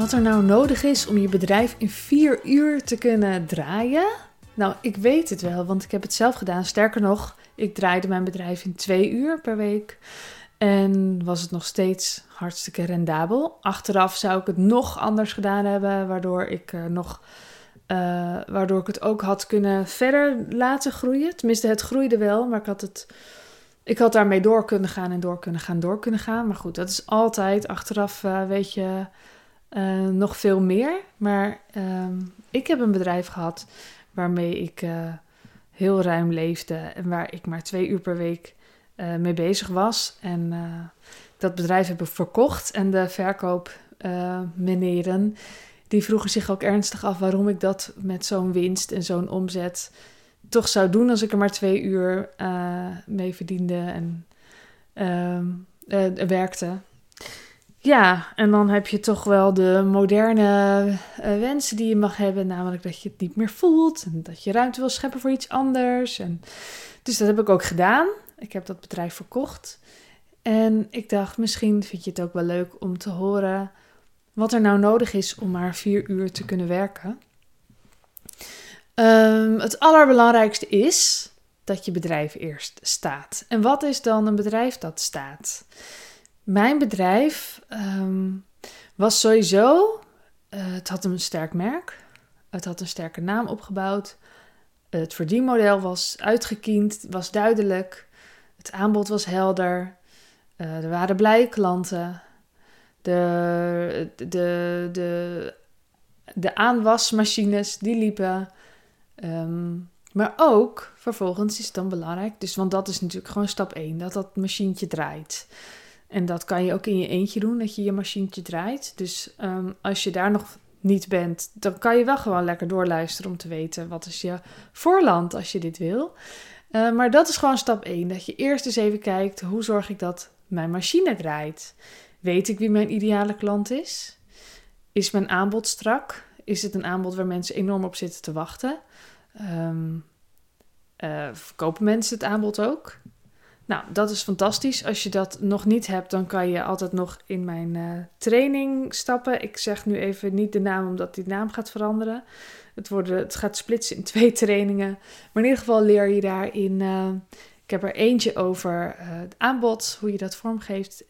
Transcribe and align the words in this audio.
Wat 0.00 0.12
er 0.12 0.20
nou 0.20 0.42
nodig 0.42 0.82
is 0.82 1.06
om 1.06 1.18
je 1.18 1.28
bedrijf 1.28 1.74
in 1.78 1.90
vier 1.90 2.40
uur 2.44 2.84
te 2.84 2.96
kunnen 2.96 3.46
draaien? 3.46 4.06
Nou, 4.54 4.74
ik 4.80 4.96
weet 4.96 5.30
het 5.30 5.40
wel, 5.40 5.64
want 5.64 5.84
ik 5.84 5.90
heb 5.90 6.02
het 6.02 6.14
zelf 6.14 6.34
gedaan. 6.34 6.64
Sterker 6.64 7.00
nog, 7.00 7.36
ik 7.54 7.74
draaide 7.74 8.08
mijn 8.08 8.24
bedrijf 8.24 8.64
in 8.64 8.74
twee 8.74 9.10
uur 9.10 9.40
per 9.40 9.56
week. 9.56 9.98
En 10.58 11.24
was 11.24 11.42
het 11.42 11.50
nog 11.50 11.64
steeds 11.64 12.24
hartstikke 12.28 12.84
rendabel. 12.84 13.58
Achteraf 13.60 14.16
zou 14.16 14.40
ik 14.40 14.46
het 14.46 14.56
nog 14.56 14.98
anders 14.98 15.32
gedaan 15.32 15.64
hebben, 15.64 16.08
waardoor 16.08 16.44
ik 16.44 16.72
uh, 16.72 16.84
nog. 16.84 17.20
Uh, 17.86 17.96
waardoor 18.46 18.80
ik 18.80 18.86
het 18.86 19.02
ook 19.02 19.22
had 19.22 19.46
kunnen 19.46 19.86
verder 19.86 20.36
laten 20.48 20.92
groeien. 20.92 21.36
Tenminste, 21.36 21.66
het 21.66 21.80
groeide 21.80 22.18
wel, 22.18 22.46
maar 22.46 22.60
ik 22.60 22.66
had 22.66 22.80
het. 22.80 23.06
Ik 23.82 23.98
had 23.98 24.12
daarmee 24.12 24.40
door 24.40 24.64
kunnen 24.64 24.90
gaan 24.90 25.12
en 25.12 25.20
door 25.20 25.38
kunnen 25.38 25.60
gaan, 25.60 25.80
door 25.80 25.98
kunnen 25.98 26.20
gaan. 26.20 26.46
Maar 26.46 26.56
goed, 26.56 26.74
dat 26.74 26.88
is 26.88 27.06
altijd 27.06 27.68
achteraf, 27.68 28.22
uh, 28.22 28.46
weet 28.46 28.72
je, 28.72 29.04
nog 30.10 30.36
veel 30.36 30.60
meer. 30.60 31.00
Maar 31.16 31.60
ehm, 31.70 32.20
ik 32.50 32.66
heb 32.66 32.80
een 32.80 32.92
bedrijf 32.92 33.26
gehad 33.26 33.66
waarmee 34.10 34.60
ik 34.60 34.84
heel 35.70 36.02
ruim 36.02 36.32
leefde 36.32 36.74
en 36.74 37.08
waar 37.08 37.32
ik 37.32 37.46
maar 37.46 37.62
twee 37.62 37.88
uur 37.88 38.00
per 38.00 38.16
week 38.16 38.54
uh, 38.96 39.16
mee 39.16 39.34
bezig 39.34 39.68
was. 39.68 40.16
En 40.20 40.54
dat 41.38 41.54
bedrijf 41.54 41.86
hebben 41.86 42.06
verkocht. 42.06 42.70
En 42.70 42.90
de 42.90 43.08
verkoopmeneren, 43.08 45.36
die 45.88 46.04
vroegen 46.04 46.30
zich 46.30 46.50
ook 46.50 46.62
ernstig 46.62 47.04
af 47.04 47.18
waarom 47.18 47.48
ik 47.48 47.60
dat 47.60 47.92
met 47.96 48.26
zo'n 48.26 48.52
winst 48.52 48.92
en 48.92 49.02
zo'n 49.02 49.28
omzet 49.28 49.90
toch 50.50 50.68
zou 50.68 50.90
doen 50.90 51.10
als 51.10 51.22
ik 51.22 51.32
er 51.32 51.38
maar 51.38 51.50
twee 51.50 51.82
uur 51.82 52.28
mee 53.06 53.34
verdiende 53.34 53.74
en 53.74 54.26
ehm, 54.92 55.46
werkte. 56.26 56.78
Ja, 57.82 58.26
en 58.36 58.50
dan 58.50 58.68
heb 58.68 58.86
je 58.86 59.00
toch 59.00 59.24
wel 59.24 59.54
de 59.54 59.82
moderne 59.86 60.96
wensen 61.16 61.76
die 61.76 61.88
je 61.88 61.96
mag 61.96 62.16
hebben, 62.16 62.46
namelijk 62.46 62.82
dat 62.82 63.02
je 63.02 63.08
het 63.08 63.20
niet 63.20 63.36
meer 63.36 63.50
voelt 63.50 64.04
en 64.04 64.22
dat 64.22 64.44
je 64.44 64.52
ruimte 64.52 64.80
wil 64.80 64.88
scheppen 64.88 65.20
voor 65.20 65.30
iets 65.30 65.48
anders. 65.48 66.18
En, 66.18 66.42
dus 67.02 67.18
dat 67.18 67.26
heb 67.26 67.38
ik 67.38 67.48
ook 67.48 67.64
gedaan. 67.64 68.08
Ik 68.38 68.52
heb 68.52 68.66
dat 68.66 68.80
bedrijf 68.80 69.14
verkocht. 69.14 69.78
En 70.42 70.86
ik 70.90 71.08
dacht, 71.08 71.38
misschien 71.38 71.82
vind 71.82 72.04
je 72.04 72.10
het 72.10 72.20
ook 72.20 72.32
wel 72.32 72.42
leuk 72.42 72.72
om 72.78 72.98
te 72.98 73.10
horen 73.10 73.70
wat 74.32 74.52
er 74.52 74.60
nou 74.60 74.78
nodig 74.78 75.12
is 75.12 75.34
om 75.34 75.50
maar 75.50 75.74
vier 75.74 76.10
uur 76.10 76.32
te 76.32 76.44
kunnen 76.44 76.68
werken. 76.68 77.20
Um, 78.94 79.60
het 79.60 79.78
allerbelangrijkste 79.78 80.66
is 80.66 81.30
dat 81.64 81.84
je 81.84 81.90
bedrijf 81.90 82.34
eerst 82.34 82.78
staat. 82.82 83.44
En 83.48 83.62
wat 83.62 83.82
is 83.82 84.02
dan 84.02 84.26
een 84.26 84.36
bedrijf 84.36 84.78
dat 84.78 85.00
staat? 85.00 85.64
Mijn 86.50 86.78
bedrijf 86.78 87.60
um, 87.68 88.44
was 88.94 89.20
sowieso, 89.20 90.00
uh, 90.50 90.60
het 90.72 90.88
had 90.88 91.04
een 91.04 91.20
sterk 91.20 91.54
merk, 91.54 92.04
het 92.48 92.64
had 92.64 92.80
een 92.80 92.86
sterke 92.86 93.20
naam 93.20 93.46
opgebouwd, 93.46 94.16
het 94.88 95.14
verdienmodel 95.14 95.80
was 95.80 96.16
uitgekiend, 96.18 97.06
was 97.10 97.30
duidelijk. 97.30 98.08
Het 98.56 98.72
aanbod 98.72 99.08
was 99.08 99.24
helder. 99.24 99.96
Uh, 100.56 100.84
er 100.84 100.90
waren 100.90 101.16
blije 101.16 101.48
klanten. 101.48 102.22
De, 103.02 104.08
de, 104.16 104.88
de, 104.92 105.54
de 106.34 106.54
aanwasmachines 106.54 107.78
die 107.78 107.96
liepen. 107.96 108.48
Um, 109.24 109.90
maar 110.12 110.32
ook 110.36 110.92
vervolgens 110.96 111.58
is 111.58 111.64
het 111.64 111.74
dan 111.74 111.88
belangrijk. 111.88 112.40
Dus, 112.40 112.56
want 112.56 112.70
dat 112.70 112.88
is 112.88 113.00
natuurlijk 113.00 113.32
gewoon 113.32 113.48
stap 113.48 113.72
1: 113.72 113.98
dat 113.98 114.12
dat 114.12 114.36
machientje 114.36 114.86
draait. 114.86 115.46
En 116.10 116.26
dat 116.26 116.44
kan 116.44 116.64
je 116.64 116.72
ook 116.72 116.86
in 116.86 116.98
je 116.98 117.08
eentje 117.08 117.40
doen, 117.40 117.58
dat 117.58 117.74
je 117.74 117.82
je 117.82 117.92
machientje 117.92 118.42
draait. 118.42 118.92
Dus 118.96 119.34
um, 119.40 119.74
als 119.80 120.04
je 120.04 120.10
daar 120.10 120.30
nog 120.30 120.58
niet 120.80 121.08
bent, 121.08 121.50
dan 121.52 121.78
kan 121.78 121.98
je 121.98 122.04
wel 122.04 122.16
gewoon 122.16 122.44
lekker 122.44 122.68
doorluisteren 122.68 123.30
om 123.30 123.36
te 123.36 123.48
weten 123.48 123.88
wat 123.88 124.06
is 124.06 124.20
je 124.20 124.40
voorland 124.72 125.34
als 125.34 125.52
je 125.52 125.58
dit 125.58 125.78
wil. 125.78 126.12
Uh, 126.70 126.92
maar 126.92 127.10
dat 127.10 127.28
is 127.28 127.36
gewoon 127.36 127.58
stap 127.58 127.84
1. 127.84 128.08
Dat 128.08 128.26
je 128.26 128.34
eerst 128.34 128.66
eens 128.66 128.76
even 128.76 128.98
kijkt, 128.98 129.40
hoe 129.40 129.64
zorg 129.64 129.88
ik 129.88 129.98
dat 129.98 130.30
mijn 130.46 130.70
machine 130.70 131.16
draait? 131.16 131.74
Weet 132.20 132.48
ik 132.48 132.58
wie 132.58 132.70
mijn 132.70 132.92
ideale 132.92 133.34
klant 133.34 133.70
is? 133.70 134.18
Is 134.92 135.10
mijn 135.10 135.28
aanbod 135.28 135.66
strak? 135.66 136.28
Is 136.44 136.62
het 136.62 136.74
een 136.74 136.84
aanbod 136.84 137.14
waar 137.14 137.26
mensen 137.26 137.54
enorm 137.54 137.84
op 137.84 137.96
zitten 137.96 138.22
te 138.22 138.32
wachten? 138.32 138.78
Um, 139.40 140.04
uh, 141.04 141.28
verkopen 141.32 141.84
mensen 141.84 142.14
het 142.18 142.26
aanbod 142.26 142.60
ook? 142.60 142.98
Nou, 143.70 143.84
dat 143.92 144.10
is 144.10 144.22
fantastisch. 144.22 144.84
Als 144.84 145.02
je 145.02 145.08
dat 145.08 145.40
nog 145.40 145.64
niet 145.64 145.86
hebt, 145.86 146.10
dan 146.10 146.26
kan 146.26 146.48
je 146.48 146.62
altijd 146.62 146.92
nog 146.92 147.18
in 147.26 147.44
mijn 147.44 147.74
uh, 147.74 147.98
training 148.18 148.94
stappen. 148.94 149.42
Ik 149.42 149.56
zeg 149.56 149.86
nu 149.86 149.98
even 149.98 150.34
niet 150.34 150.52
de 150.52 150.60
naam, 150.60 150.88
omdat 150.88 151.14
die 151.14 151.26
naam 151.26 151.50
gaat 151.50 151.70
veranderen. 151.70 152.24
Het, 152.74 152.88
worden, 152.88 153.16
het 153.16 153.36
gaat 153.36 153.56
splitsen 153.56 153.96
in 153.96 154.02
twee 154.02 154.32
trainingen. 154.32 154.98
Maar 155.32 155.42
in 155.42 155.48
ieder 155.48 155.58
geval 155.58 155.82
leer 155.82 156.08
je 156.08 156.20
daarin. 156.20 156.80
Uh, 156.80 157.08
ik 157.64 157.70
heb 157.70 157.82
er 157.82 157.94
eentje 157.94 158.36
over 158.36 158.96
uh, 159.00 159.06
het 159.08 159.34
aanbod, 159.38 159.96
hoe 160.00 160.12
je 160.12 160.18
dat 160.18 160.36
vormgeeft. 160.36 161.04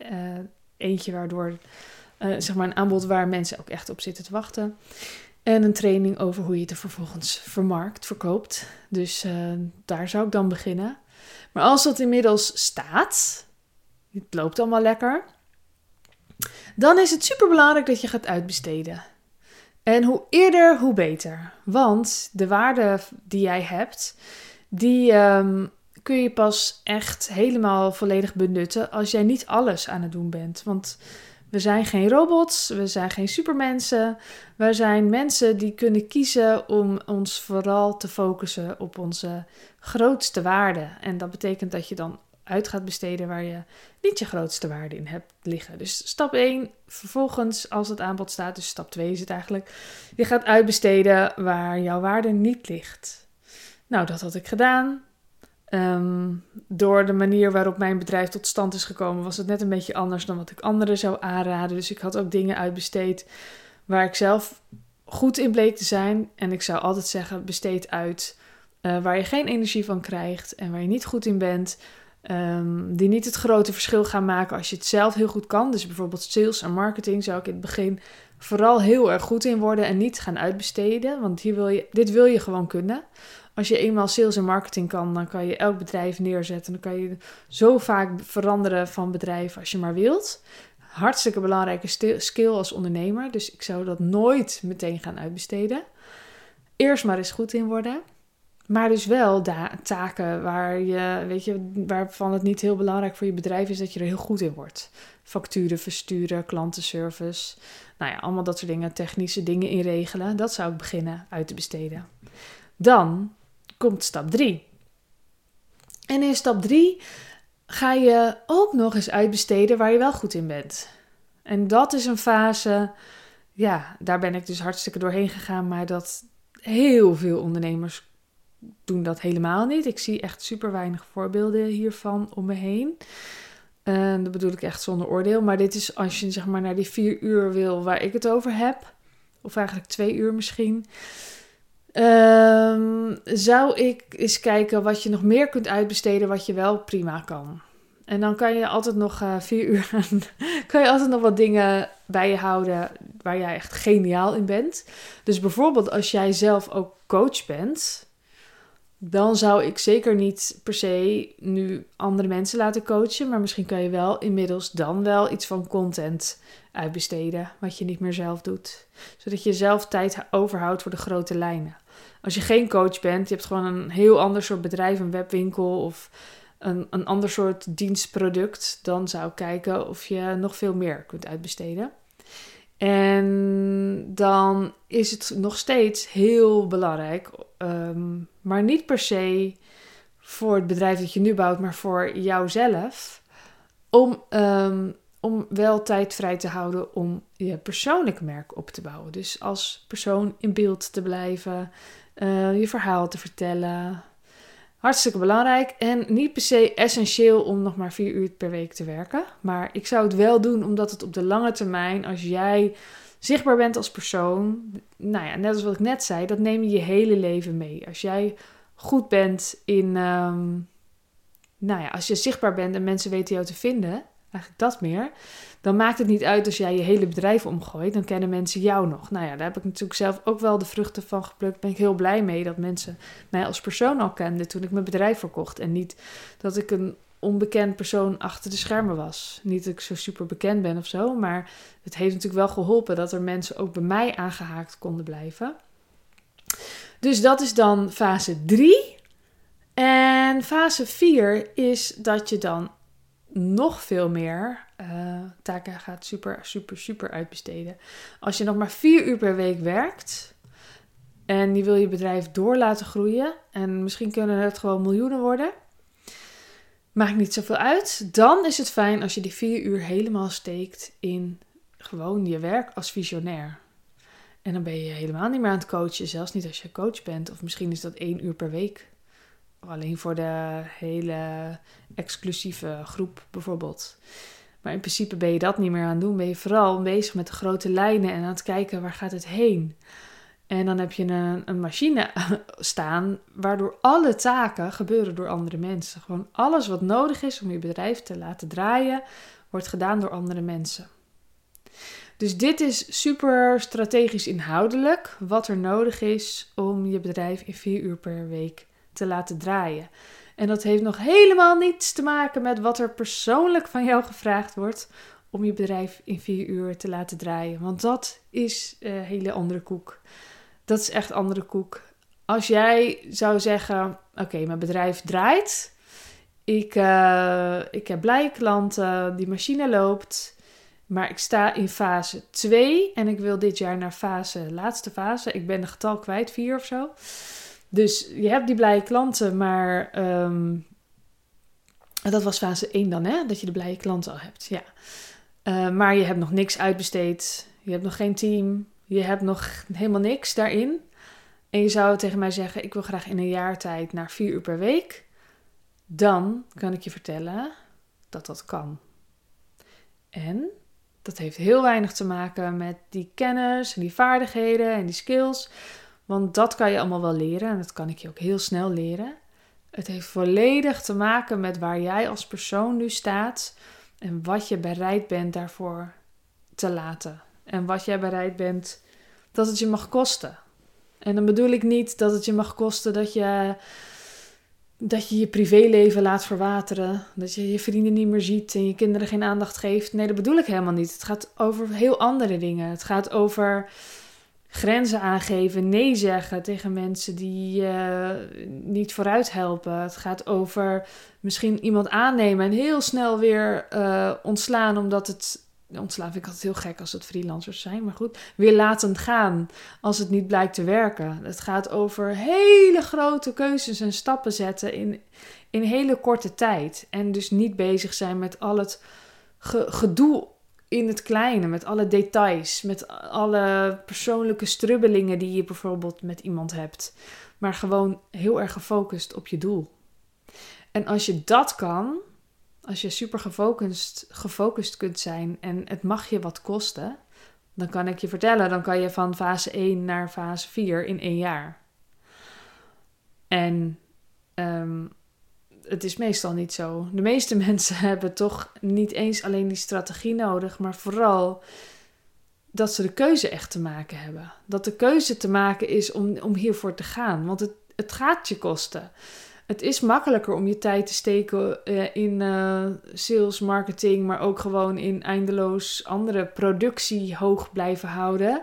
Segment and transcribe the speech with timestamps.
[0.76, 1.58] Eentje waardoor,
[2.18, 4.76] zeg maar, een aanbod waar mensen ook echt op zitten te wachten.
[5.42, 8.66] En een training over hoe je het er vervolgens vermarkt, verkoopt.
[8.88, 9.26] Dus
[9.84, 10.98] daar zou ik dan beginnen.
[11.52, 13.46] Maar als dat inmiddels staat,
[14.12, 15.24] het loopt allemaal lekker,
[16.76, 19.04] dan is het super belangrijk dat je gaat uitbesteden.
[19.82, 21.52] En hoe eerder, hoe beter.
[21.64, 24.16] Want de waarde die jij hebt,
[24.68, 25.70] die um,
[26.02, 30.62] kun je pas echt helemaal volledig benutten als jij niet alles aan het doen bent.
[30.64, 30.98] Want
[31.50, 34.18] we zijn geen robots, we zijn geen supermensen.
[34.56, 39.44] We zijn mensen die kunnen kiezen om ons vooral te focussen op onze
[39.78, 40.88] grootste waarde.
[41.00, 43.62] En dat betekent dat je dan uit gaat besteden waar je
[44.02, 45.78] niet je grootste waarde in hebt liggen.
[45.78, 49.70] Dus stap 1, vervolgens als het aanbod staat, dus stap 2 is het eigenlijk,
[50.16, 53.28] je gaat uitbesteden waar jouw waarde niet ligt.
[53.86, 55.04] Nou, dat had ik gedaan.
[55.70, 59.68] Um, door de manier waarop mijn bedrijf tot stand is gekomen, was het net een
[59.68, 61.76] beetje anders dan wat ik anderen zou aanraden.
[61.76, 63.26] Dus ik had ook dingen uitbesteed
[63.84, 64.62] waar ik zelf
[65.04, 66.30] goed in bleek te zijn.
[66.34, 68.38] En ik zou altijd zeggen: besteed uit
[68.82, 71.78] uh, waar je geen energie van krijgt en waar je niet goed in bent.
[72.30, 75.70] Um, die niet het grote verschil gaan maken als je het zelf heel goed kan.
[75.70, 78.00] Dus bijvoorbeeld sales en marketing zou ik in het begin
[78.38, 81.20] vooral heel erg goed in worden en niet gaan uitbesteden.
[81.20, 83.02] Want hier wil je, dit wil je gewoon kunnen.
[83.54, 86.72] Als je eenmaal sales en marketing kan, dan kan je elk bedrijf neerzetten.
[86.72, 87.16] Dan kan je
[87.48, 90.42] zo vaak veranderen van bedrijf als je maar wilt.
[90.78, 93.30] Hartstikke belangrijke skill als ondernemer.
[93.30, 95.82] Dus ik zou dat nooit meteen gaan uitbesteden.
[96.76, 98.00] Eerst maar eens goed in worden.
[98.66, 99.42] Maar dus wel
[99.82, 103.92] taken waar je, weet je, waarvan het niet heel belangrijk voor je bedrijf is dat
[103.92, 104.90] je er heel goed in wordt.
[105.22, 107.56] Facturen versturen, klantenservice.
[107.98, 110.36] Nou ja, allemaal dat soort dingen, technische dingen inregelen.
[110.36, 112.06] Dat zou ik beginnen uit te besteden.
[112.76, 113.32] Dan
[113.80, 114.66] komt stap 3.
[116.06, 117.00] En in stap 3
[117.66, 120.88] ga je ook nog eens uitbesteden waar je wel goed in bent.
[121.42, 122.90] En dat is een fase,
[123.52, 128.08] ja, daar ben ik dus hartstikke doorheen gegaan, maar dat heel veel ondernemers
[128.84, 129.86] doen dat helemaal niet.
[129.86, 132.96] Ik zie echt super weinig voorbeelden hiervan om me heen.
[133.82, 135.42] En dat bedoel ik echt zonder oordeel.
[135.42, 138.28] Maar dit is als je zeg maar naar die vier uur wil waar ik het
[138.28, 138.94] over heb.
[139.40, 140.86] Of eigenlijk twee uur misschien.
[141.92, 147.20] Ehm, zou ik eens kijken wat je nog meer kunt uitbesteden wat je wel prima
[147.20, 147.60] kan.
[148.04, 149.90] En dan kan je altijd nog uh, vier uur
[150.66, 152.90] kan je altijd nog wat dingen bij je houden
[153.22, 154.84] waar jij echt geniaal in bent.
[155.24, 158.06] Dus bijvoorbeeld als jij zelf ook coach bent,
[159.02, 163.28] dan zou ik zeker niet per se nu andere mensen laten coachen.
[163.28, 166.42] Maar misschien kan je wel inmiddels dan wel iets van content
[166.72, 167.52] uitbesteden.
[167.58, 168.86] Wat je niet meer zelf doet.
[169.16, 171.76] Zodat je zelf tijd overhoudt voor de grote lijnen.
[172.20, 175.84] Als je geen coach bent, je hebt gewoon een heel ander soort bedrijf, een webwinkel
[175.84, 176.10] of
[176.58, 178.78] een, een ander soort dienstproduct.
[178.82, 181.92] Dan zou ik kijken of je nog veel meer kunt uitbesteden.
[182.80, 189.54] En dan is het nog steeds heel belangrijk, ehm, maar niet per se
[190.18, 193.22] voor het bedrijf dat je nu bouwt, maar voor jouzelf,
[193.90, 199.12] om, um, om wel tijd vrij te houden om je persoonlijke merk op te bouwen.
[199.12, 201.70] Dus als persoon in beeld te blijven,
[202.14, 204.02] uh, je verhaal te vertellen,
[204.80, 208.84] Hartstikke belangrijk en niet per se essentieel om nog maar vier uur per week te
[208.84, 209.24] werken.
[209.40, 212.76] Maar ik zou het wel doen omdat het op de lange termijn, als jij
[213.18, 216.70] zichtbaar bent als persoon, nou ja, net als wat ik net zei, dat neem je
[216.70, 217.86] je hele leven mee.
[217.86, 218.34] Als jij
[218.74, 220.48] goed bent in, ehm,
[221.58, 225.10] nou ja, als je zichtbaar bent en mensen weten jou te vinden, eigenlijk dat meer,
[225.60, 227.92] dan maakt het niet uit als jij je hele bedrijf omgooit.
[227.92, 229.10] Dan kennen mensen jou nog.
[229.10, 231.60] Nou ja, daar heb ik natuurlijk zelf ook wel de vruchten van geplukt.
[231.60, 232.98] Ben ik heel blij mee dat mensen
[233.28, 235.58] mij als persoon al kenden toen ik mijn bedrijf verkocht.
[235.58, 235.96] En niet
[236.38, 239.40] dat ik een onbekend persoon achter de schermen was.
[239.42, 241.50] Niet dat ik zo super bekend ben of zo, maar
[241.82, 245.56] het heeft natuurlijk wel geholpen dat er mensen ook bij mij aangehaakt konden blijven.
[247.00, 248.98] Dus dat is dan fase 3.
[249.74, 252.70] En fase 4 is dat je dan
[253.32, 257.76] nog veel meer uh, taken gaat super, super, super uitbesteden.
[258.20, 260.34] Als je nog maar vier uur per week werkt
[261.26, 265.52] en je wil je bedrijf door laten groeien en misschien kunnen het gewoon miljoenen worden,
[266.92, 268.14] maakt niet zoveel uit.
[268.14, 271.40] Dan is het fijn als je die vier uur helemaal steekt in
[271.76, 273.58] gewoon je werk als visionair.
[274.42, 277.02] En dan ben je helemaal niet meer aan het coachen, zelfs niet als je coach
[277.02, 277.30] bent.
[277.30, 278.89] Of misschien is dat één uur per week.
[279.66, 281.58] Alleen voor de hele
[281.94, 283.98] exclusieve groep bijvoorbeeld.
[284.60, 286.16] Maar in principe ben je dat niet meer aan het doen.
[286.16, 289.26] Ben je vooral bezig met de grote lijnen en aan het kijken waar gaat het
[289.26, 289.76] heen.
[290.46, 292.10] En dan heb je een, een machine
[292.58, 296.00] staan waardoor alle taken gebeuren door andere mensen.
[296.00, 299.02] Gewoon alles wat nodig is om je bedrijf te laten draaien,
[299.50, 300.88] wordt gedaan door andere mensen.
[302.16, 307.80] Dus dit is super strategisch inhoudelijk wat er nodig is om je bedrijf in vier
[307.80, 308.66] uur per week
[309.00, 309.88] te laten draaien.
[310.36, 314.54] En dat heeft nog helemaal niets te maken met wat er persoonlijk van jou gevraagd
[314.54, 314.88] wordt
[315.30, 317.60] om je bedrijf in vier uur te laten draaien.
[317.60, 320.00] Want dat is een hele andere koek.
[320.64, 321.82] Dat is echt andere koek.
[322.24, 325.72] Als jij zou zeggen: Oké, mijn bedrijf draait.
[326.44, 330.36] Ik, uh, ik heb blije klanten, die machine loopt.
[330.86, 335.32] Maar ik sta in fase 2 en ik wil dit jaar naar fase, laatste fase.
[335.32, 336.90] Ik ben de getal kwijt, 4 of zo.
[337.72, 340.66] Dus je hebt die blije klanten, maar um,
[342.02, 343.26] dat was fase 1 dan, hè?
[343.26, 344.62] Dat je de blije klanten al hebt, ja.
[345.44, 349.64] Uh, maar je hebt nog niks uitbesteed, je hebt nog geen team, je hebt nog
[349.72, 350.80] helemaal niks daarin.
[351.50, 354.32] En je zou tegen mij zeggen, ik wil graag in een jaar tijd naar vier
[354.32, 355.04] uur per week.
[355.86, 357.52] Dan kan ik je vertellen
[358.08, 358.78] dat dat kan.
[360.10, 360.50] En
[361.02, 365.50] dat heeft heel weinig te maken met die kennis en die vaardigheden en die skills.
[366.10, 368.70] Want dat kan je allemaal wel leren en dat kan ik je ook heel snel
[368.70, 369.14] leren.
[369.70, 373.54] Het heeft volledig te maken met waar jij als persoon nu staat
[373.98, 375.92] en wat je bereid bent daarvoor
[376.54, 377.22] te laten.
[377.44, 378.82] En wat jij bereid bent
[379.32, 380.38] dat het je mag kosten.
[380.98, 383.54] En dan bedoel ik niet dat het je mag kosten dat je
[384.78, 387.04] dat je je privéleven laat verwateren.
[387.14, 389.92] Dat je je vrienden niet meer ziet en je kinderen geen aandacht geeft.
[389.92, 390.92] Nee, dat bedoel ik helemaal niet.
[390.92, 392.68] Het gaat over heel andere dingen.
[392.68, 393.70] Het gaat over
[394.50, 398.10] grenzen aangeven, nee zeggen tegen mensen die uh,
[398.48, 399.72] niet vooruit helpen.
[399.72, 400.86] Het gaat over
[401.20, 405.48] misschien iemand aannemen en heel snel weer uh, ontslaan omdat het.
[405.78, 408.18] Ontslaan vind ik altijd heel gek als het freelancers zijn, maar goed.
[408.36, 409.48] Weer laten gaan
[409.80, 411.20] als het niet blijkt te werken.
[411.22, 415.00] Het gaat over hele grote keuzes en stappen zetten in,
[415.50, 416.86] in hele korte tijd.
[416.90, 418.82] En dus niet bezig zijn met al het
[419.68, 420.26] gedoe
[420.70, 426.52] in het kleine, met alle details, met alle persoonlijke strubbelingen die je bijvoorbeeld met iemand
[426.52, 426.94] hebt,
[427.38, 429.70] maar gewoon heel erg gefocust op je doel.
[430.70, 431.98] En als je dat kan,
[432.62, 436.98] als je super gefocust, gefocust kunt zijn en het mag je wat kosten,
[437.54, 441.00] dan kan ik je vertellen, dan kan je van fase 1 naar fase 4 in
[441.00, 441.60] één jaar.
[443.28, 443.78] En
[444.34, 444.86] ehm,
[445.70, 446.88] het is meestal niet zo.
[446.92, 451.42] De meeste mensen hebben toch niet eens alleen die strategie nodig, maar vooral
[452.50, 454.32] dat ze de keuze echt te maken hebben.
[454.44, 457.26] Dat de keuze te maken is om, om hiervoor te gaan.
[457.26, 458.90] Want het, het gaat je kosten.
[459.46, 464.38] Het is makkelijker om je tijd te steken uh, in uh, sales, marketing, maar ook
[464.38, 468.42] gewoon in eindeloos andere productie hoog blijven houden.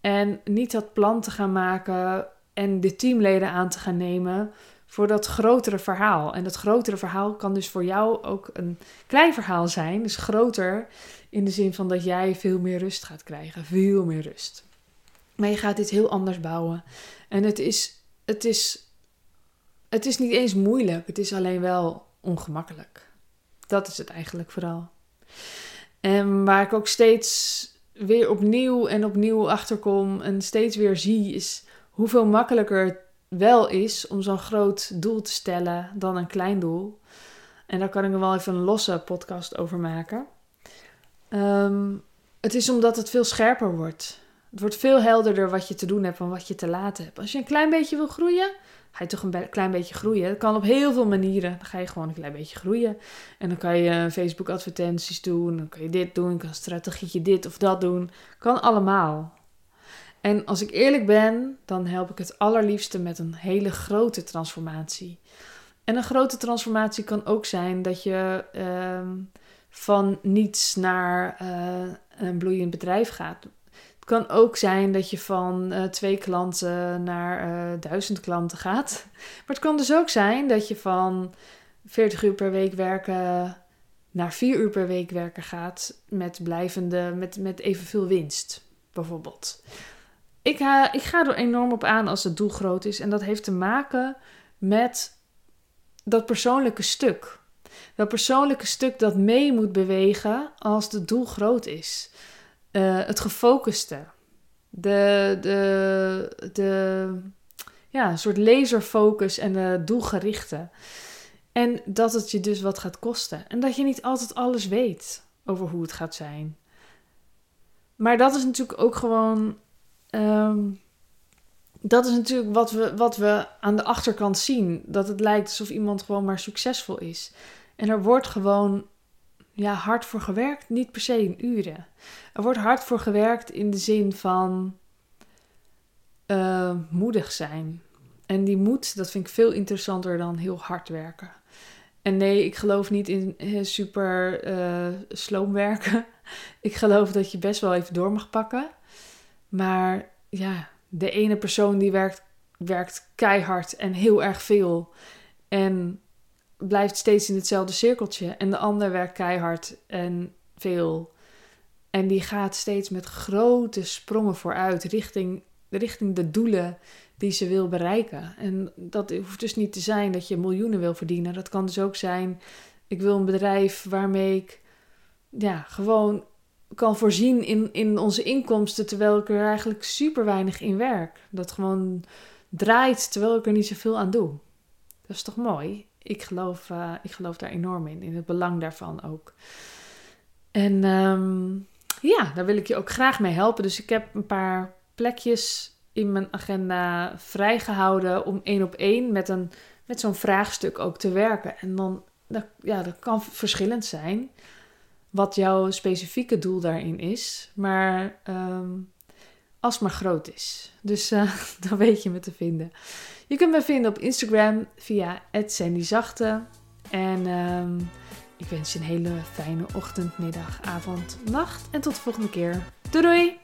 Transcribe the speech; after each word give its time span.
En 0.00 0.40
niet 0.44 0.72
dat 0.72 0.92
plan 0.92 1.20
te 1.20 1.30
gaan 1.30 1.52
maken 1.52 2.26
en 2.52 2.80
de 2.80 2.96
teamleden 2.96 3.48
aan 3.48 3.68
te 3.68 3.78
gaan 3.78 3.96
nemen 3.96 4.52
voor 4.94 5.06
dat 5.06 5.26
grotere 5.26 5.78
verhaal. 5.78 6.34
En 6.34 6.44
dat 6.44 6.54
grotere 6.54 6.96
verhaal 6.96 7.34
kan 7.34 7.54
dus 7.54 7.68
voor 7.68 7.84
jou 7.84 8.22
ook 8.22 8.50
een 8.52 8.78
klein 9.06 9.34
verhaal 9.34 9.68
zijn. 9.68 10.02
Dus 10.02 10.16
groter 10.16 10.86
in 11.28 11.44
de 11.44 11.50
zin 11.50 11.74
van 11.74 11.88
dat 11.88 12.04
jij 12.04 12.34
veel 12.34 12.58
meer 12.58 12.78
rust 12.78 13.04
gaat 13.04 13.22
krijgen. 13.22 13.64
Veel 13.64 14.04
meer 14.04 14.20
rust. 14.22 14.64
Maar 15.36 15.48
je 15.48 15.56
gaat 15.56 15.76
dit 15.76 15.90
heel 15.90 16.10
anders 16.10 16.40
bouwen. 16.40 16.84
En 17.28 17.42
het 17.42 17.58
is, 17.58 18.04
het 18.24 18.44
is, 18.44 18.88
het 19.88 20.06
is 20.06 20.18
niet 20.18 20.32
eens 20.32 20.54
moeilijk. 20.54 21.06
Het 21.06 21.18
is 21.18 21.32
alleen 21.32 21.60
wel 21.60 22.06
ongemakkelijk. 22.20 23.08
Dat 23.66 23.88
is 23.88 23.98
het 23.98 24.10
eigenlijk 24.10 24.50
vooral. 24.50 24.88
En 26.00 26.44
waar 26.44 26.62
ik 26.62 26.72
ook 26.72 26.88
steeds 26.88 27.68
weer 27.92 28.30
opnieuw 28.30 28.86
en 28.86 29.04
opnieuw 29.04 29.50
achterkom 29.50 30.20
en 30.20 30.42
steeds 30.42 30.76
weer 30.76 30.96
zie, 30.96 31.34
is 31.34 31.64
hoeveel 31.90 32.26
makkelijker 32.26 33.03
wel 33.38 33.68
is 33.68 34.06
om 34.06 34.22
zo'n 34.22 34.38
groot 34.38 35.02
doel 35.02 35.22
te 35.22 35.30
stellen 35.30 35.90
dan 35.94 36.16
een 36.16 36.26
klein 36.26 36.58
doel. 36.58 37.00
En 37.66 37.78
daar 37.78 37.88
kan 37.88 38.04
ik 38.04 38.12
er 38.12 38.20
wel 38.20 38.34
even 38.34 38.54
een 38.54 38.60
losse 38.60 39.02
podcast 39.04 39.58
over 39.58 39.78
maken. 39.78 40.26
Ehm, 41.28 41.92
het 42.40 42.54
is 42.54 42.68
omdat 42.68 42.96
het 42.96 43.10
veel 43.10 43.24
scherper 43.24 43.76
wordt. 43.76 44.20
Het 44.50 44.60
wordt 44.60 44.76
veel 44.76 45.00
helderder 45.00 45.50
wat 45.50 45.68
je 45.68 45.74
te 45.74 45.86
doen 45.86 46.04
hebt 46.04 46.20
en 46.20 46.28
wat 46.28 46.48
je 46.48 46.54
te 46.54 46.68
laten 46.68 47.04
hebt. 47.04 47.18
Als 47.18 47.32
je 47.32 47.38
een 47.38 47.44
klein 47.44 47.70
beetje 47.70 47.96
wil 47.96 48.06
groeien, 48.06 48.52
ga 48.90 49.04
je 49.04 49.10
toch 49.10 49.22
een 49.22 49.48
klein 49.50 49.70
beetje 49.70 49.94
groeien. 49.94 50.28
Dat 50.28 50.38
kan 50.38 50.56
op 50.56 50.62
heel 50.62 50.92
veel 50.92 51.06
manieren. 51.06 51.50
Dan 51.50 51.66
ga 51.66 51.78
je 51.78 51.86
gewoon 51.86 52.08
een 52.08 52.14
klein 52.14 52.32
beetje 52.32 52.58
groeien. 52.58 52.96
En 53.38 53.48
dan 53.48 53.58
kan 53.58 53.78
je 53.78 54.10
Facebook 54.10 54.48
advertenties 54.48 55.22
doen. 55.22 55.56
Dan 55.56 55.68
kan 55.68 55.82
je 55.82 55.90
dit 55.90 56.14
doen. 56.14 56.30
Je 56.30 56.36
kan 56.36 56.54
strategietje 56.54 57.22
dit 57.22 57.46
of 57.46 57.58
dat 57.58 57.80
doen. 57.80 58.10
Kan 58.38 58.62
allemaal. 58.62 59.32
En 60.24 60.44
als 60.44 60.62
ik 60.62 60.70
eerlijk 60.70 61.06
ben, 61.06 61.58
dan 61.64 61.86
help 61.86 62.10
ik 62.10 62.18
het 62.18 62.38
allerliefste 62.38 62.98
met 62.98 63.18
een 63.18 63.34
hele 63.34 63.70
grote 63.70 64.22
transformatie. 64.22 65.18
En 65.84 65.96
een 65.96 66.02
grote 66.02 66.36
transformatie 66.36 67.04
kan 67.04 67.26
ook 67.26 67.44
zijn 67.44 67.82
dat 67.82 68.02
je 68.02 68.44
ehm, 68.52 69.08
van 69.68 70.18
niets 70.22 70.74
naar 70.74 71.38
uh, 71.42 71.92
een 72.16 72.38
bloeiend 72.38 72.70
bedrijf 72.70 73.08
gaat. 73.08 73.44
Het 73.94 74.04
kan 74.04 74.28
ook 74.28 74.56
zijn 74.56 74.92
dat 74.92 75.10
je 75.10 75.18
van 75.18 75.72
uh, 75.72 75.84
twee 75.84 76.16
klanten 76.16 77.02
naar 77.02 77.48
uh, 77.48 77.80
duizend 77.80 78.20
klanten 78.20 78.58
gaat. 78.58 79.06
Maar 79.12 79.42
het 79.46 79.58
kan 79.58 79.76
dus 79.76 79.92
ook 79.92 80.08
zijn 80.08 80.48
dat 80.48 80.68
je 80.68 80.76
van 80.76 81.34
40 81.86 82.22
uur 82.22 82.34
per 82.34 82.50
week 82.50 82.74
werken 82.74 83.56
naar 84.10 84.32
4 84.32 84.58
uur 84.58 84.70
per 84.70 84.86
week 84.86 85.10
werken 85.10 85.42
gaat 85.42 85.94
met 86.08 86.40
blijvende, 86.42 87.12
met, 87.16 87.36
met 87.38 87.60
evenveel 87.60 88.06
winst, 88.06 88.64
bijvoorbeeld. 88.92 89.62
Ik, 90.44 90.58
ik 90.92 91.02
ga 91.02 91.26
er 91.26 91.34
enorm 91.34 91.72
op 91.72 91.84
aan 91.84 92.08
als 92.08 92.24
het 92.24 92.36
doel 92.36 92.48
groot 92.48 92.84
is. 92.84 93.00
En 93.00 93.10
dat 93.10 93.22
heeft 93.22 93.44
te 93.44 93.52
maken 93.52 94.16
met 94.58 95.18
dat 96.04 96.26
persoonlijke 96.26 96.82
stuk. 96.82 97.38
Dat 97.94 98.08
persoonlijke 98.08 98.66
stuk 98.66 98.98
dat 98.98 99.16
mee 99.16 99.52
moet 99.52 99.72
bewegen 99.72 100.52
als 100.58 100.92
het 100.92 101.08
doel 101.08 101.24
groot 101.24 101.66
is. 101.66 102.10
Uh, 102.72 103.06
het 103.06 103.20
gefocuste. 103.20 104.04
De, 104.68 105.38
de, 105.40 106.50
de 106.52 107.18
ja, 107.88 108.16
soort 108.16 108.36
laserfocus 108.36 109.38
en 109.38 109.52
de 109.52 109.82
doelgerichte. 109.84 110.68
En 111.52 111.80
dat 111.84 112.12
het 112.12 112.30
je 112.30 112.40
dus 112.40 112.60
wat 112.60 112.78
gaat 112.78 112.98
kosten. 112.98 113.48
En 113.48 113.60
dat 113.60 113.76
je 113.76 113.84
niet 113.84 114.02
altijd 114.02 114.34
alles 114.34 114.68
weet 114.68 115.26
over 115.44 115.68
hoe 115.68 115.82
het 115.82 115.92
gaat 115.92 116.14
zijn. 116.14 116.56
Maar 117.96 118.16
dat 118.16 118.34
is 118.34 118.44
natuurlijk 118.44 118.80
ook 118.80 118.94
gewoon 118.94 119.62
Um, 120.14 120.80
dat 121.80 122.06
is 122.06 122.12
natuurlijk 122.12 122.54
wat 122.54 122.70
we, 122.70 122.96
wat 122.96 123.16
we 123.16 123.46
aan 123.60 123.76
de 123.76 123.84
achterkant 123.84 124.38
zien. 124.38 124.82
Dat 124.86 125.08
het 125.08 125.20
lijkt 125.20 125.48
alsof 125.48 125.70
iemand 125.70 126.02
gewoon 126.02 126.24
maar 126.24 126.38
succesvol 126.38 126.98
is. 126.98 127.32
En 127.76 127.88
er 127.88 128.02
wordt 128.02 128.26
gewoon 128.26 128.86
ja, 129.50 129.72
hard 129.72 130.04
voor 130.04 130.20
gewerkt, 130.20 130.68
niet 130.68 130.92
per 130.92 131.00
se 131.00 131.22
in 131.22 131.46
uren. 131.46 131.86
Er 132.32 132.42
wordt 132.42 132.58
hard 132.58 132.84
voor 132.84 132.98
gewerkt 132.98 133.50
in 133.50 133.70
de 133.70 133.76
zin 133.76 134.12
van 134.12 134.76
uh, 136.26 136.74
moedig 136.88 137.32
zijn. 137.32 137.82
En 138.26 138.44
die 138.44 138.56
moed, 138.56 138.96
dat 138.96 139.10
vind 139.10 139.26
ik 139.26 139.32
veel 139.32 139.52
interessanter 139.52 140.18
dan 140.18 140.36
heel 140.36 140.58
hard 140.58 140.88
werken. 140.88 141.32
En 142.02 142.16
nee, 142.16 142.44
ik 142.44 142.56
geloof 142.56 142.90
niet 142.90 143.08
in 143.08 143.34
eh, 143.38 143.62
super 143.62 144.46
uh, 144.48 144.98
sloom 145.08 145.52
werken. 145.52 146.04
Ik 146.60 146.74
geloof 146.74 147.12
dat 147.12 147.32
je 147.32 147.38
best 147.38 147.60
wel 147.60 147.74
even 147.74 147.94
door 147.94 148.12
mag 148.12 148.30
pakken. 148.30 148.70
Maar 149.54 150.10
ja, 150.28 150.68
de 150.88 151.10
ene 151.10 151.36
persoon 151.36 151.78
die 151.78 151.92
werkt, 151.92 152.22
werkt 152.58 153.10
keihard 153.14 153.76
en 153.76 153.92
heel 153.92 154.22
erg 154.22 154.42
veel. 154.42 154.92
En 155.48 156.00
blijft 156.56 156.96
steeds 156.96 157.28
in 157.28 157.34
hetzelfde 157.34 157.72
cirkeltje. 157.72 158.30
En 158.30 158.50
de 158.50 158.56
ander 158.56 158.90
werkt 158.90 159.12
keihard 159.12 159.76
en 159.86 160.34
veel. 160.56 161.12
En 161.90 162.06
die 162.06 162.20
gaat 162.20 162.54
steeds 162.54 162.88
met 162.88 163.04
grote 163.04 163.84
sprongen 163.84 164.34
vooruit 164.34 164.84
richting, 164.84 165.42
richting 165.68 166.14
de 166.14 166.30
doelen 166.30 166.78
die 167.16 167.30
ze 167.30 167.48
wil 167.48 167.68
bereiken. 167.68 168.34
En 168.38 168.72
dat 168.76 169.10
hoeft 169.10 169.40
dus 169.40 169.54
niet 169.54 169.72
te 169.72 169.80
zijn 169.80 170.12
dat 170.12 170.28
je 170.28 170.36
miljoenen 170.36 170.80
wil 170.80 170.94
verdienen. 170.94 171.34
Dat 171.34 171.48
kan 171.48 171.66
dus 171.66 171.78
ook 171.78 171.96
zijn: 171.96 172.40
ik 172.86 173.00
wil 173.00 173.16
een 173.16 173.24
bedrijf 173.24 173.86
waarmee 173.88 174.36
ik 174.36 174.60
ja, 175.28 175.64
gewoon 175.68 176.24
kan 176.74 176.96
voorzien 176.96 177.44
in, 177.44 177.68
in 177.72 177.98
onze 177.98 178.22
inkomsten, 178.22 178.86
terwijl 178.86 179.18
ik 179.18 179.28
er 179.28 179.46
eigenlijk 179.46 179.84
super 179.84 180.24
weinig 180.24 180.60
in 180.60 180.76
werk. 180.76 181.20
Dat 181.30 181.52
gewoon 181.52 182.04
draait 182.48 183.12
terwijl 183.12 183.36
ik 183.36 183.46
er 183.46 183.52
niet 183.52 183.66
zoveel 183.66 183.98
aan 183.98 184.10
doe. 184.10 184.30
Dat 185.06 185.16
is 185.16 185.22
toch 185.22 185.36
mooi? 185.36 185.86
Ik 186.02 186.22
geloof, 186.22 186.70
uh, 186.70 186.92
ik 187.02 187.12
geloof 187.12 187.36
daar 187.36 187.50
enorm 187.50 187.86
in, 187.86 188.02
in 188.02 188.16
het 188.16 188.26
belang 188.26 188.60
daarvan 188.60 189.02
ook. 189.02 189.34
En 190.50 190.84
um, 190.84 191.66
ja, 192.00 192.32
daar 192.34 192.44
wil 192.44 192.56
ik 192.56 192.66
je 192.66 192.76
ook 192.76 192.90
graag 192.90 193.20
mee 193.20 193.32
helpen. 193.32 193.62
Dus 193.62 193.82
ik 193.82 193.88
heb 193.88 194.14
een 194.14 194.26
paar 194.26 194.74
plekjes 194.94 195.72
in 195.92 196.12
mijn 196.12 196.28
agenda 196.30 197.12
vrijgehouden 197.16 198.26
om 198.26 198.40
één 198.44 198.62
op 198.62 198.74
één 198.74 199.12
met, 199.12 199.28
een, 199.28 199.50
met 199.84 200.00
zo'n 200.00 200.14
vraagstuk 200.14 200.78
ook 200.78 200.98
te 200.98 201.10
werken. 201.10 201.58
En 201.58 201.76
dan, 201.76 202.02
ja, 202.60 202.82
dat 202.82 202.98
kan 202.98 203.22
verschillend 203.22 203.84
zijn 203.84 204.30
wat 205.14 205.34
jouw 205.34 205.70
specifieke 205.70 206.38
doel 206.38 206.60
daarin 206.60 206.98
is. 206.98 207.50
Maar 207.54 208.20
um, 208.28 208.92
als 209.60 209.78
maar 209.78 209.90
groot 209.90 210.28
is. 210.28 210.72
Dus 210.80 211.12
uh, 211.12 211.32
dan 211.68 211.78
weet 211.78 212.02
je 212.02 212.10
me 212.10 212.18
te 212.18 212.32
vinden. 212.32 212.72
Je 213.26 213.36
kunt 213.36 213.50
me 213.50 213.62
vinden 213.62 213.90
op 213.90 213.98
Instagram 213.98 214.66
via 214.76 215.22
@sandyzachte. 215.46 216.44
En 216.90 217.26
um, 217.26 217.90
ik 218.36 218.46
wens 218.46 218.72
je 218.72 218.78
een 218.78 218.84
hele 218.84 219.12
fijne 219.32 219.66
ochtend, 219.74 220.18
middag, 220.18 220.62
avond, 220.62 221.18
nacht. 221.30 221.68
En 221.70 221.80
tot 221.80 221.94
de 221.94 222.00
volgende 222.00 222.30
keer. 222.30 222.72
Doei 222.90 223.04
doei! 223.04 223.38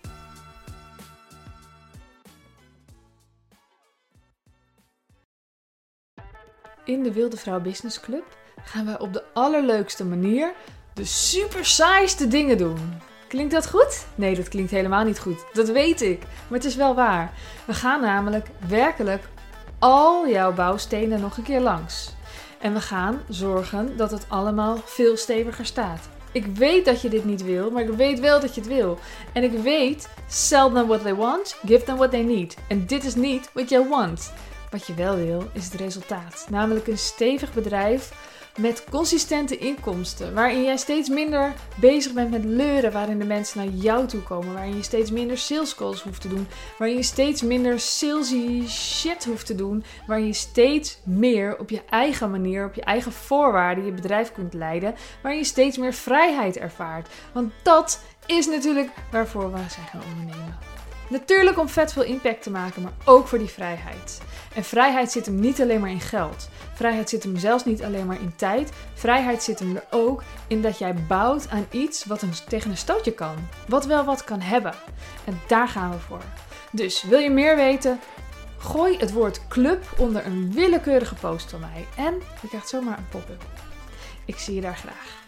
In 6.85 7.03
de 7.03 7.13
Wilde 7.13 7.37
Vrouw 7.37 7.61
Business 7.61 8.01
Club 8.01 8.37
gaan 8.65 8.87
we 8.87 8.99
op 8.99 9.13
de 9.13 9.25
allerleukste 9.33 10.05
manier 10.05 10.55
de 10.95 11.05
super 11.05 11.65
saaiste 11.65 12.29
dingen 12.29 12.59
doen. 12.59 13.01
Klinkt 13.29 13.53
dat 13.53 13.69
goed? 13.69 14.07
Nee, 14.15 14.35
dat 14.35 14.49
klinkt 14.49 14.71
helemaal 14.71 15.05
niet 15.05 15.19
goed. 15.19 15.45
Dat 15.53 15.69
weet 15.69 16.03
ik. 16.03 16.19
Maar 16.21 16.59
het 16.59 16.65
is 16.65 16.77
wel 16.77 16.95
waar. 16.95 17.33
We 17.65 17.75
gaan 17.75 18.01
namelijk 18.01 18.47
werkelijk 18.69 19.23
al 19.79 20.29
jouw 20.29 20.53
bouwstenen 20.53 21.21
nog 21.21 21.37
een 21.37 21.43
keer 21.43 21.61
langs. 21.61 22.15
En 22.61 22.73
we 22.73 22.81
gaan 22.81 23.23
zorgen 23.29 23.97
dat 23.97 24.11
het 24.11 24.25
allemaal 24.29 24.77
veel 24.85 25.17
steviger 25.17 25.67
staat. 25.67 26.09
Ik 26.33 26.47
weet 26.47 26.85
dat 26.85 27.01
je 27.01 27.09
dit 27.09 27.25
niet 27.25 27.43
wil, 27.43 27.71
maar 27.71 27.83
ik 27.83 27.89
weet 27.89 28.21
wel 28.21 28.41
dat 28.41 28.55
je 28.55 28.61
het 28.61 28.71
wil. 28.71 28.99
En 29.33 29.43
ik 29.43 29.53
weet, 29.53 30.09
sell 30.29 30.71
them 30.71 30.87
what 30.87 31.03
they 31.03 31.15
want, 31.15 31.57
give 31.67 31.85
them 31.85 31.97
what 31.97 32.11
they 32.11 32.23
need. 32.23 32.57
En 32.69 32.87
dit 32.87 33.05
is 33.05 33.15
niet 33.15 33.51
what 33.53 33.69
you 33.69 33.89
want. 33.89 34.33
Wat 34.71 34.87
je 34.87 34.95
wel 34.95 35.17
wil, 35.17 35.45
is 35.53 35.65
het 35.65 35.75
resultaat. 35.75 36.47
Namelijk 36.51 36.87
een 36.87 36.99
stevig 36.99 37.53
bedrijf 37.53 38.13
met 38.57 38.85
consistente 38.91 39.59
inkomsten, 39.59 40.35
waarin 40.35 40.63
jij 40.63 40.77
steeds 40.77 41.09
minder 41.09 41.53
bezig 41.81 42.13
bent 42.13 42.31
met 42.31 42.45
leuren, 42.45 42.93
waarin 42.93 43.19
de 43.19 43.25
mensen 43.25 43.59
naar 43.59 43.75
jou 43.75 44.07
toe 44.07 44.23
komen, 44.23 44.55
waarin 44.55 44.77
je 44.77 44.83
steeds 44.83 45.11
minder 45.11 45.39
sales 45.39 45.75
calls 45.75 46.03
hoeft 46.03 46.21
te 46.21 46.29
doen, 46.29 46.47
waarin 46.79 46.97
je 46.97 47.03
steeds 47.03 47.43
minder 47.43 47.81
salesy 47.81 48.67
shit 48.69 49.25
hoeft 49.25 49.47
te 49.47 49.55
doen, 49.55 49.85
waarin 50.07 50.27
je 50.27 50.33
steeds 50.33 50.99
meer 51.05 51.59
op 51.59 51.71
je 51.71 51.83
eigen 51.91 52.31
manier, 52.31 52.65
op 52.65 52.75
je 52.75 52.83
eigen 52.83 53.13
voorwaarden 53.13 53.85
je 53.85 53.93
bedrijf 53.93 54.33
kunt 54.33 54.55
leiden, 54.55 54.95
waarin 55.23 55.41
je 55.41 55.47
steeds 55.47 55.79
meer 55.79 55.95
vrijheid 55.95 56.57
ervaart. 56.57 57.09
Want 57.33 57.53
dat 57.63 58.03
is 58.27 58.47
natuurlijk 58.47 58.91
waarvoor 59.11 59.53
we 59.53 59.59
zijn 59.69 59.87
gaan 59.87 60.03
ondernemen. 60.11 60.70
Natuurlijk 61.11 61.59
om 61.59 61.69
vet 61.69 61.93
veel 61.93 62.03
impact 62.03 62.43
te 62.43 62.51
maken, 62.51 62.83
maar 62.83 62.93
ook 63.05 63.27
voor 63.27 63.39
die 63.39 63.49
vrijheid. 63.49 64.21
En 64.55 64.65
vrijheid 64.65 65.11
zit 65.13 65.27
hem 65.27 65.41
niet 65.41 65.61
alleen 65.61 65.81
maar 65.81 65.91
in 65.91 66.01
geld. 66.01 66.49
Vrijheid 66.75 67.09
zit 67.09 67.23
hem 67.23 67.37
zelfs 67.37 67.65
niet 67.65 67.83
alleen 67.83 68.07
maar 68.07 68.21
in 68.21 68.33
tijd. 68.37 68.71
Vrijheid 68.95 69.43
zit 69.43 69.59
hem 69.59 69.77
er 69.77 69.85
ook 69.91 70.23
in 70.47 70.63
dat 70.63 70.79
jij 70.79 70.95
bouwt 70.95 71.49
aan 71.49 71.67
iets 71.71 72.05
wat 72.05 72.23
een, 72.23 72.33
tegen 72.49 72.71
een 72.71 72.77
stootje 72.77 73.13
kan. 73.13 73.37
Wat 73.69 73.87
wel 73.87 74.05
wat 74.05 74.25
kan 74.25 74.41
hebben. 74.41 74.75
En 75.25 75.41
daar 75.47 75.69
gaan 75.69 75.91
we 75.91 75.99
voor. 75.99 76.23
Dus 76.73 77.03
wil 77.03 77.19
je 77.19 77.31
meer 77.31 77.57
weten? 77.57 78.01
Gooi 78.59 78.97
het 78.99 79.13
woord 79.13 79.49
club 79.49 79.85
onder 79.97 80.27
een 80.27 80.53
willekeurige 80.53 81.15
post 81.15 81.51
van 81.51 81.61
mij. 81.61 81.87
En 81.97 82.15
je 82.43 82.49
krijgt 82.49 82.69
zomaar 82.69 82.99
een 82.99 83.09
pop-up. 83.09 83.43
Ik 84.25 84.39
zie 84.39 84.55
je 84.55 84.61
daar 84.61 84.77
graag. 84.77 85.20